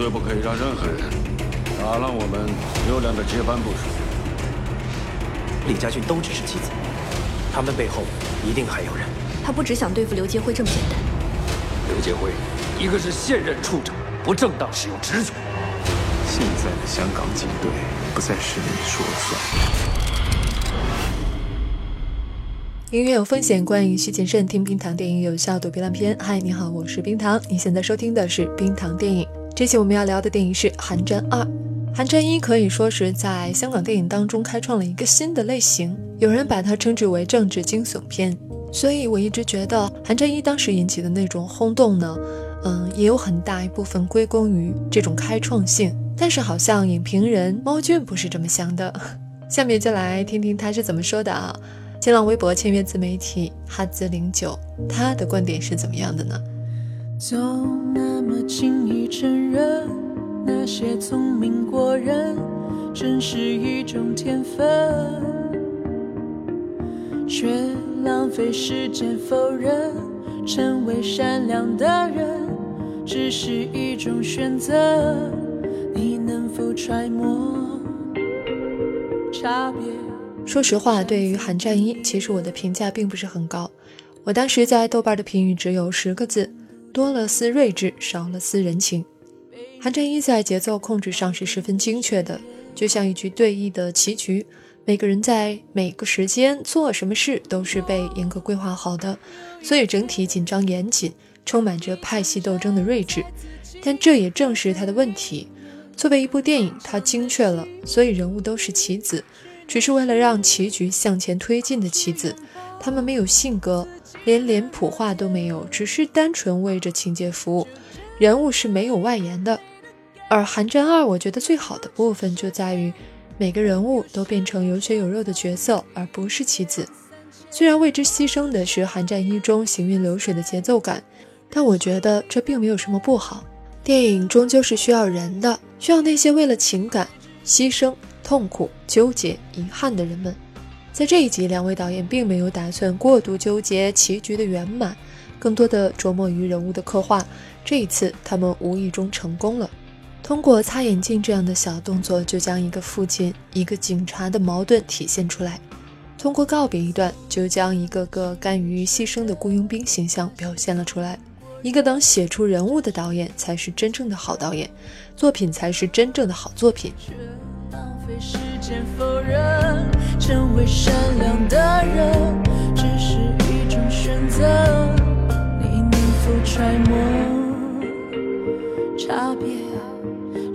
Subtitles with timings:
[0.00, 0.96] 对不可以让任何人
[1.78, 2.48] 打乱我们
[2.88, 3.84] 优良的接班部署。
[5.68, 6.70] 李家俊都只是棋子，
[7.52, 8.04] 他们背后
[8.42, 9.06] 一定还有人。
[9.44, 10.98] 他不只想对付刘杰辉这么简单。
[11.92, 12.30] 刘杰辉，
[12.82, 13.94] 一个是现任处长，
[14.24, 15.34] 不正当使用职权。
[16.26, 17.70] 现在的香港警队
[18.14, 19.38] 不再是你说了算。
[22.90, 24.46] 音乐有风险，观影需谨慎。
[24.46, 26.16] 听冰糖电影有效，躲避烂片。
[26.18, 27.38] 嗨，你好，我是冰糖。
[27.50, 29.28] 你现在收听的是冰糖电影。
[29.60, 31.38] 这期我们要聊的电影是《寒战二》。
[31.94, 38.34] 《寒战一》可以说是在香港电影当中开创了一个新的类型，有人把它称之为政治惊悚片。
[38.72, 42.16] 所以我一直觉得《寒战一》当时引起的那种轰动呢，
[42.64, 45.94] 嗯，也有很大一部分归功于这种开创性。
[46.16, 48.90] 但是好像影评人猫俊不是这么想的。
[49.50, 51.54] 下面就来听听他是怎么说的啊。
[52.00, 56.40] 新浪微博签约自媒体哈兹零九，他的观点是怎么样的呢？
[60.80, 62.38] 些聪明过人，
[62.94, 64.64] 真是一种天分，
[67.28, 67.50] 却
[68.02, 69.92] 浪费时间否认，
[70.46, 71.86] 成为善良的
[72.16, 72.48] 人，
[73.04, 75.30] 只是一种选择。
[75.94, 77.78] 你能否揣摩
[79.30, 79.82] 差别？
[80.46, 83.70] 说实话，对于《韩战一》，其实我的评价并不是很高。
[84.24, 86.50] 我当时在豆瓣的评语只有十个字：
[86.90, 89.02] 多了丝睿智，少了丝人情。
[89.82, 92.38] 《韩战一》在节奏控制上是十分精确的，
[92.74, 94.46] 就像一局对弈的棋局，
[94.84, 99.18] 每个人在每个时间做什么事都是被严格规划好的，
[99.62, 101.10] 所以整体紧张严谨，
[101.46, 103.24] 充满着派系斗争的睿智。
[103.82, 105.48] 但这也正是他的问题。
[105.96, 109.24] 作为一部电影，它精确了，所以人物都是棋子。
[109.66, 112.36] 只是为了让棋局向前推进的棋子，
[112.78, 113.88] 他们没有性格，
[114.26, 117.66] 连脸谱化都没有，只是单纯为着情节服务，
[118.18, 119.58] 人物是没有外延的。
[120.30, 122.92] 而《寒战二》，我觉得最好的部分就在于
[123.36, 126.86] 每个人物都变成有血有肉的角色，而不是棋子。
[127.50, 131.02] 虽然为之牺牲的是《寒战一》中行云流水的节奏感，
[131.50, 133.42] 但我觉得这并没有什么不好。
[133.82, 137.08] 电影终究是需要人的，需要那些为了情感
[137.44, 137.92] 牺牲。
[138.22, 140.32] 痛苦、纠结、遗憾的人们，
[140.92, 144.96] 在这一集，两位导演并没有打算过度纠结棋局的圆满，
[145.40, 147.26] 更多的琢磨于人物的刻画。
[147.64, 149.68] 这一次，他们无意中成功了，
[150.30, 155.54] 通过擦眼镜这样的小动作，就将一个父亲、一个警察的矛盾体现出来；
[156.16, 161.18] 通过告别一段，就将一个个甘于牺牲的雇佣兵形象表现了出来。
[161.62, 164.70] 一个能写出人物的导演，才是真正的好导演，
[165.16, 166.92] 作品才是真正的好作品。
[168.20, 169.84] 时间否认，
[170.20, 172.40] 成为善良的人，
[172.76, 173.16] 只是
[173.50, 174.46] 一种选择。
[175.60, 175.90] 你能
[176.22, 176.96] 否揣摩
[178.96, 179.69] 差别？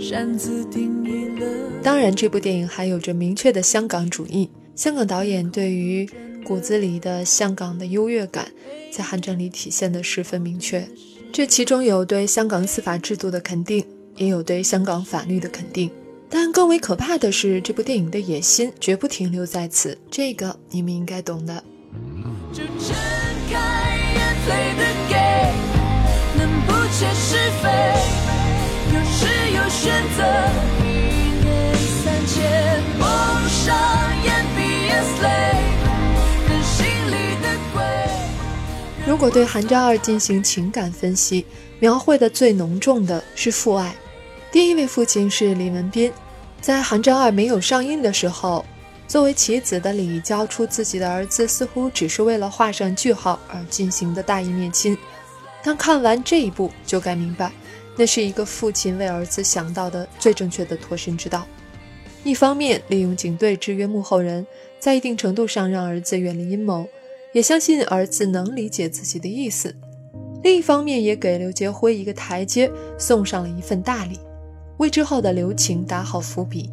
[0.07, 1.47] 擅自定义了。
[1.81, 4.47] 当然，这部电影还有着明确的香港主义。
[4.75, 6.07] 香港导演对于
[6.43, 8.47] 骨子里的香港的优越感，
[8.91, 10.87] 在《寒战》里体现的十分明确。
[11.33, 13.83] 这其中有对香港司法制度的肯定，
[14.15, 15.89] 也有对香港法律的肯定。
[16.29, 21.63] 但更为可怕的是，这部电影的野心绝不停留在此，这个你们应该懂的。
[28.95, 30.23] 有时有选择
[39.05, 41.45] 如果对《寒战二》进行情感分析，
[41.79, 43.95] 描绘的最浓重的是父爱。
[44.51, 46.11] 第一位父亲是李文斌，
[46.59, 48.65] 在《寒战二》没有上映的时候，
[49.07, 54.97] 作为棋子的李交出自己的儿子，似乎只是为了画上句号而进行的大义灭亲。
[55.63, 57.51] 但看完这一部，就该明白，
[57.97, 61.45] 那是一个父亲为儿子想到的最正确的脱身之道。
[62.23, 64.45] 一方面利用警队制约幕后人，
[64.79, 66.87] 在一定程度上让儿子远离阴谋，
[67.33, 69.69] 也相信儿子能理解自己的意思；
[70.43, 74.19] 另一方面也给刘杰辉一个台阶，送上了一份大礼。
[74.77, 76.69] 为之后的留情打好伏笔。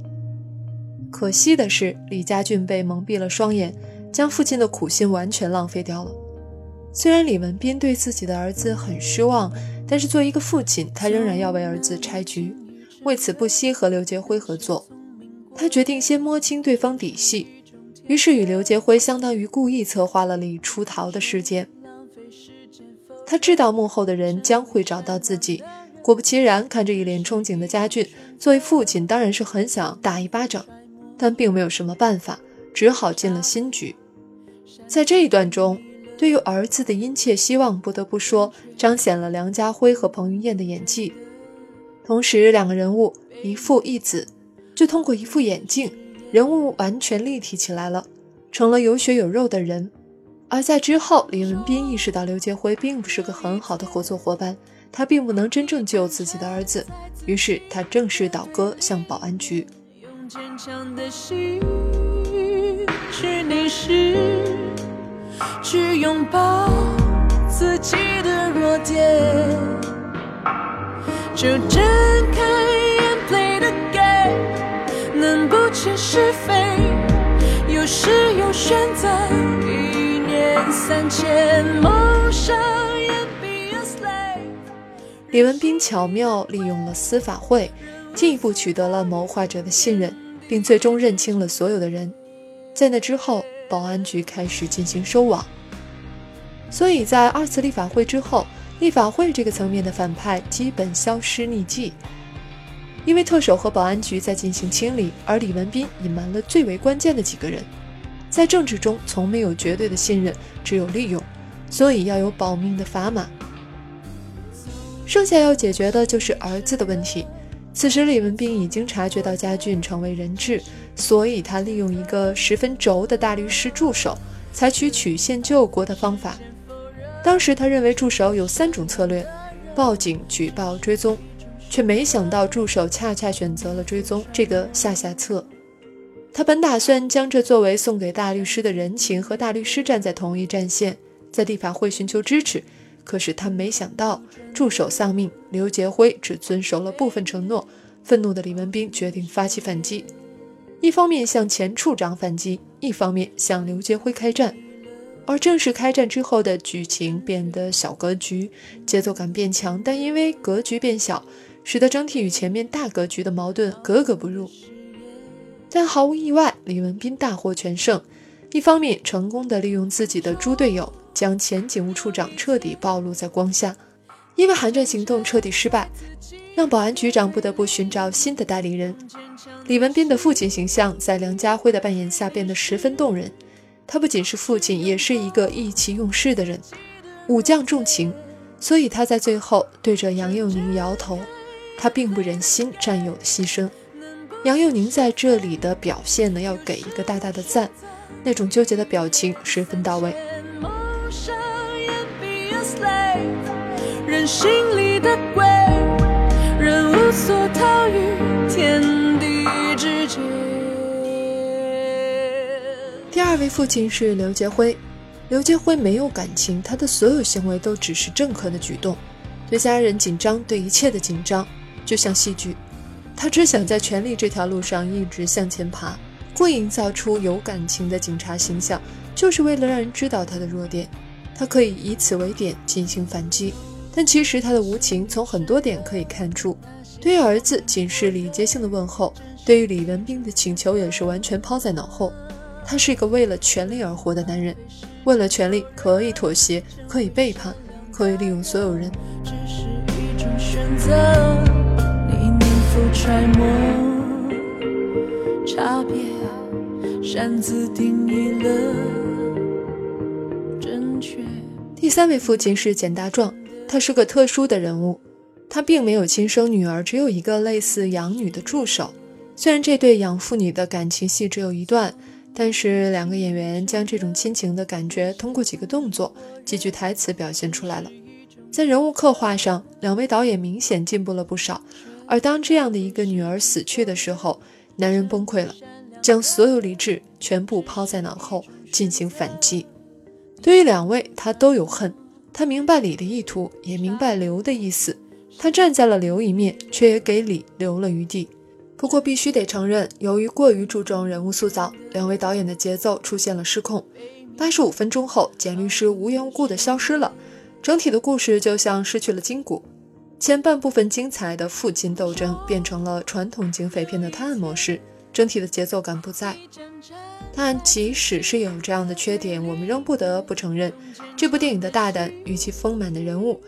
[1.10, 3.74] 可惜的是，李家俊被蒙蔽了双眼，
[4.10, 6.10] 将父亲的苦心完全浪费掉了。
[6.94, 9.52] 虽然李文斌对自己的儿子很失望，
[9.92, 12.56] 但是作为一个父亲，他仍然要为儿子拆局。
[13.02, 14.88] 为此，不惜和刘杰辉合作。
[15.54, 17.46] 他决定先摸清对方底细，
[18.06, 21.68] 于是与刘杰辉相当于故意策划了李出逃的事件。
[23.26, 25.62] 他知道幕后的人将会找到自己。
[26.00, 28.08] 果不其然，看着一脸憧憬的家俊，
[28.38, 30.64] 作为父亲当然是很想打一巴掌，
[31.18, 32.40] 但并没有什么办法，
[32.72, 33.94] 只好进了新局。
[34.86, 35.78] 在这一段中，
[36.22, 41.12] 对于儿子的殷切希望，不得不说彰显了梁家辉和彭于晏的演技。
[42.04, 44.28] 同时，两个人物一父一子，
[44.72, 45.90] 就通过一副眼镜，
[46.30, 48.06] 人物完全立体起来了，
[48.52, 49.90] 成了有血有肉的人。
[50.46, 54.56] 而在之后，李文斌意识到刘杰辉并不是个很好的合作伙伴，
[54.92, 56.86] 他并不能真正救自己的儿子，
[57.26, 59.66] 于是他正式倒戈向保安局。
[60.00, 61.60] 用坚强的心
[63.10, 64.14] 去凝视，
[65.62, 66.68] 去拥抱
[67.48, 69.20] 自己的弱点，
[71.34, 71.82] 就睁
[72.32, 72.42] 开
[73.00, 76.52] 眼 play the game，能不切是非，
[77.68, 79.08] 有时有选择。
[80.70, 81.92] 三千梦
[82.32, 82.56] 想
[82.98, 83.08] 也
[83.40, 84.40] be a slave。
[85.30, 87.70] 李文斌巧妙利用了司法会，
[88.14, 90.14] 进一步取得了谋划者的信任，
[90.48, 92.12] 并最终认清了所有的人。
[92.74, 95.42] 在那之后，保安局开始进行收网。
[96.70, 98.46] 所以在二次立法会之后，
[98.80, 101.94] 立法会这个层面的反派基本消失匿迹，
[103.06, 107.64] 因为特首和保安局在进行清理，而李文斌隐瞒了最为关键的几个人。
[108.28, 111.22] 在政治中，从没有绝对的信任，只有利用，
[111.70, 113.26] 所以要有保命的砝码。
[115.06, 117.26] 剩下要解决的就是儿子的问题。
[117.74, 120.62] 此时，李文斌已经察觉到家俊成为人质，
[120.94, 124.16] 所以他利用一个十分轴的大律师助手，
[124.52, 126.38] 采取曲线救国的方法。
[127.24, 129.26] 当时他认为助手有三种策略：
[129.74, 131.16] 报警、举报、追踪，
[131.70, 135.46] 却没想到助手恰恰选择了追踪这个下下策。
[136.34, 140.96] 他本打算将这作为送给大律师的人情，和大律师站在同一战线，
[141.30, 142.62] 在立法会寻求支持。
[143.04, 144.22] 可是他没想到，
[144.54, 147.66] 助手丧命，刘杰辉只遵守了部分承诺。
[148.04, 150.04] 愤怒的李文斌决定发起反击，
[150.82, 154.52] 一方面向前处长反击，一方面向刘杰辉开战。
[155.24, 158.50] 而正式开战之后的剧情变得小格局，
[158.84, 161.24] 节奏感变强，但因为格局变小，
[161.62, 164.50] 使得整体与前面大格局的矛盾格格不入。
[165.70, 168.02] 但毫无意外，李文斌大获全胜。
[168.50, 173.76] 一方面，成功的利用自己的猪队友，将前警务处长彻底暴露在光下。
[174.34, 175.88] 因为寒战行动彻底失败，
[176.62, 178.94] 让保安局长不得不寻找新的代理人。
[179.66, 183.28] 李文斌的父亲形象在梁家辉的扮演下变得十分动人。
[183.84, 186.60] 他不仅是父亲，也是一个意气用事的人，
[187.26, 188.14] 武将重情，
[188.60, 191.18] 所以他在最后对着杨佑宁摇头，
[191.76, 193.68] 他并不忍心战友的牺牲。
[194.44, 197.68] 杨佑宁在这里的表现呢，要给一个大大的赞，
[198.22, 200.14] 那种纠结的表情十分到位。
[204.06, 205.44] 人心里的鬼
[207.12, 208.80] 所逃于天
[209.20, 209.44] 地
[209.76, 210.18] 之间
[213.10, 214.74] 第二位父亲是刘杰辉，
[215.28, 218.96] 刘杰辉没有感情，他的所有行为都只是政客的举动，
[219.50, 221.46] 对家人紧张，对一切的紧张，
[221.84, 222.56] 就像戏剧。
[223.14, 225.98] 他只想在权力这条路上一直向前爬，
[226.34, 228.80] 故意营造出有感情的警察形象，
[229.14, 230.88] 就是为了让人知道他的弱点。
[231.36, 233.52] 他可以以此为点进行反击，
[233.94, 236.56] 但其实他的无情从很多点可以看出。
[237.02, 239.12] 对于儿子，仅是礼节性的问候；
[239.44, 242.12] 对于李文斌的请求，也是完全抛在脑后。
[242.64, 244.56] 他是一个为了权力而活的男人，
[245.04, 247.52] 为了权力可以妥协，可以背叛，
[247.90, 248.90] 可以利用所有人。
[249.24, 249.64] 只是
[250.00, 251.36] 一种选择。
[252.94, 253.46] 揣摩
[255.46, 255.96] 差别，
[257.02, 258.50] 擅自定义了
[260.60, 261.18] 正确。
[261.74, 263.34] 第三位父亲是简大壮，
[263.66, 265.00] 他是个特殊的人物，
[265.54, 268.94] 他并没有亲生女儿，只有一个类似养女的助手。
[269.36, 271.94] 虽然这对养父女的感情戏只有一段，
[272.32, 276.10] 但是两个演员将这种亲情的感觉通过几个动作、
[276.42, 277.90] 几句台词表现出来了。
[278.50, 281.60] 在人物刻画上，两位导演明显进步了不少。
[282.06, 284.40] 而当这样的一个女儿死去的时候，
[284.76, 285.54] 男人崩溃了，
[286.00, 289.66] 将所有理智全部抛在脑后进行反击。
[290.40, 291.92] 对于两位，他都有恨。
[292.32, 294.96] 他明白李的意图，也明白刘的意思。
[295.38, 298.28] 他站在了刘一面，却也给李留了余地。
[298.76, 303.84] 不过必须得承认，由于过于注重人物塑造，两位导演的节奏出现了失控。
[304.36, 307.12] 八十五分钟后，简律师无缘无故的消失了，
[307.62, 309.62] 整体的故事就像失去了筋骨。
[310.18, 314.80] 前半部分精彩的父亲斗争变成了传统警匪片的探案模式，
[315.12, 316.36] 整体的节奏感不在。
[317.34, 320.72] 但即使是有这样的缺点，我们仍不得不承认，
[321.16, 323.40] 这部电影的大胆与其丰满的人物，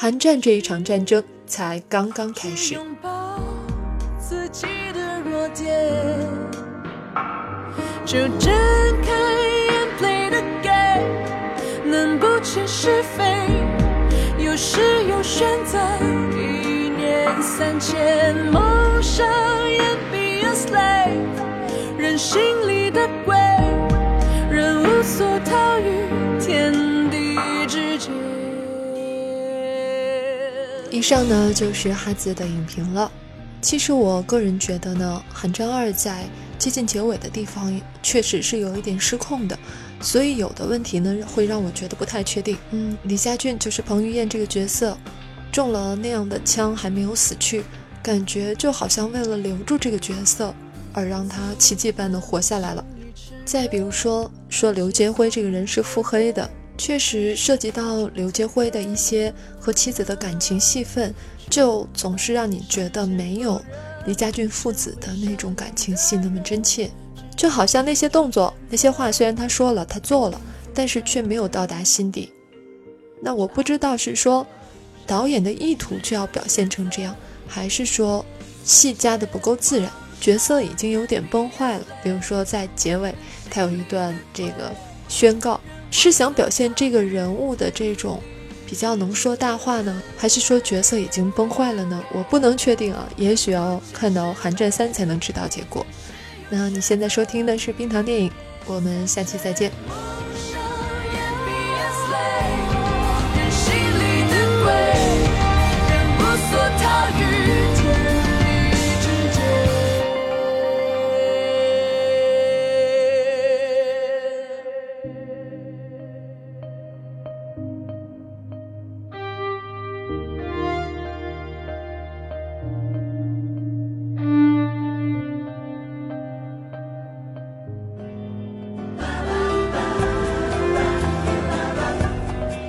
[0.00, 2.74] 韩战这一场战争才刚刚开始。
[2.74, 3.40] 拥抱
[4.16, 4.64] 自己
[4.94, 5.92] 的弱点
[8.06, 8.54] 就睁
[9.02, 9.10] 开
[9.72, 11.02] 眼 play the game，
[11.84, 13.24] 能不切是非。
[14.38, 14.78] 有时
[15.10, 15.76] 有选择，
[16.30, 17.26] 一念。
[17.42, 19.26] 三千，梦想
[19.68, 19.80] 也
[20.12, 23.34] be a slave，人心里的鬼，
[24.48, 26.72] 人无所逃于天
[30.98, 33.08] 以上呢就是哈子的影评了。
[33.60, 36.24] 其实我个人觉得呢，《寒战二》在
[36.58, 39.56] 接近结尾的地方确实是有一点失控的，
[40.00, 42.58] 所以有的问题呢会让我觉得不太确定。
[42.72, 44.98] 嗯，李佳俊就是彭于晏这个角色，
[45.52, 47.62] 中了那样的枪还没有死去，
[48.02, 50.52] 感觉就好像为了留住这个角色
[50.92, 52.84] 而让他奇迹般的活下来了。
[53.44, 61.14] 再比如说，说刘杰辉这个人是腹黑的，确实涉及到刘杰辉的一些和妻子的感情戏份。
[61.50, 63.58] 就总是让你觉得没有
[64.04, 66.90] 李家俊父子的那种感情戏那么真切，
[67.34, 70.38] 就好像那些动作、那些话，虽然他说了、他做了，
[70.74, 72.30] 但是却没有到达心底。
[73.22, 74.46] 那我不知道是说
[75.06, 77.16] 导演的意图就要表现成这样，
[77.46, 78.22] 还是说
[78.62, 81.86] 戏加的不够自然，角色已经有点崩坏了。
[82.04, 83.14] 比如说在结尾，
[83.50, 84.70] 他有一段这个
[85.08, 85.58] 宣告，
[85.90, 88.22] 是想表现这个人物的这种。
[88.66, 92.04] 比较能说大话呢，还是说角色已经崩坏了呢？
[92.12, 95.86] 我不能确定啊，也许要看到《寒战三》才能知道结果。
[96.50, 98.30] 那你现在收听的是冰糖电影，
[98.66, 99.72] 我们下期再见。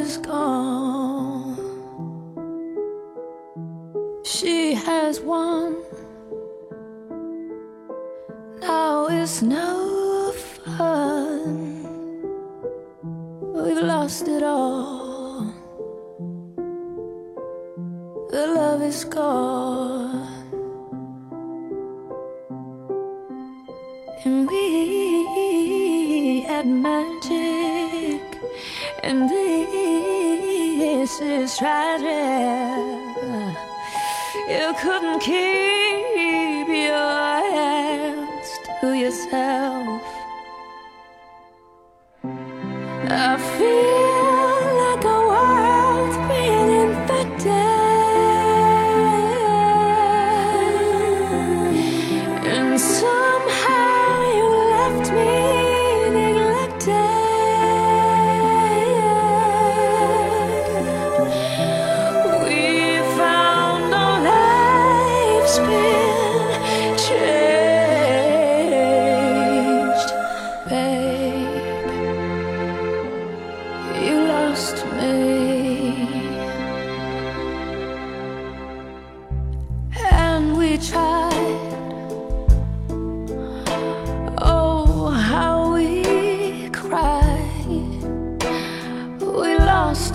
[0.00, 1.56] is gone.
[4.24, 5.76] She has won.
[8.60, 11.84] Now it's no fun.
[13.54, 15.52] We've lost it all.
[18.30, 20.28] The love is gone.
[24.24, 27.69] And we had magic
[29.02, 32.06] and this is tragic.
[34.48, 38.48] You couldn't keep your hands
[38.80, 40.02] to yourself.
[43.12, 43.89] I feel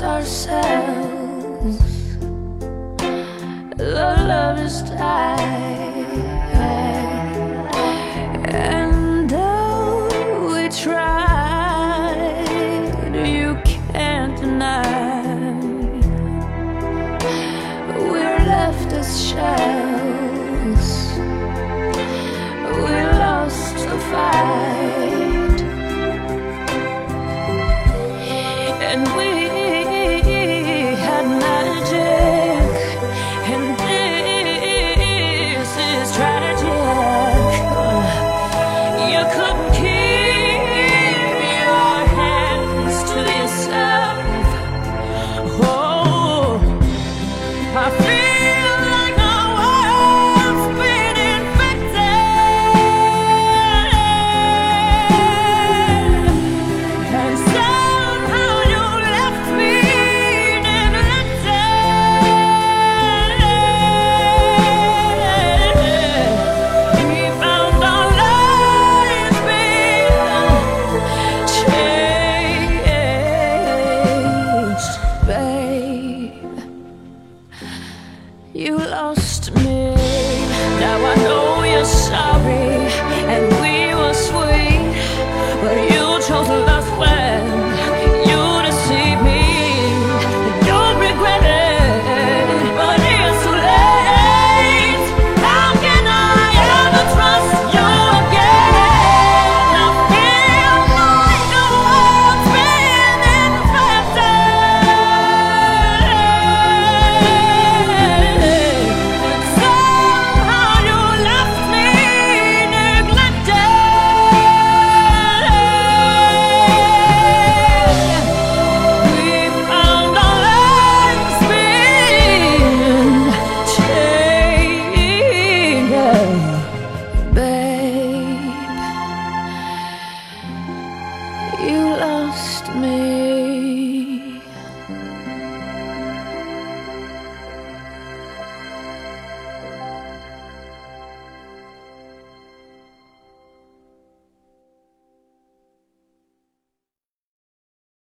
[0.06, 1.80] ourselves.
[3.76, 6.06] The love is died.
[8.54, 10.08] And though
[10.54, 12.46] we tried,
[13.14, 14.84] you can't deny.
[17.98, 20.88] We're left as shells.
[22.84, 25.60] We lost the fight.
[28.88, 29.35] And we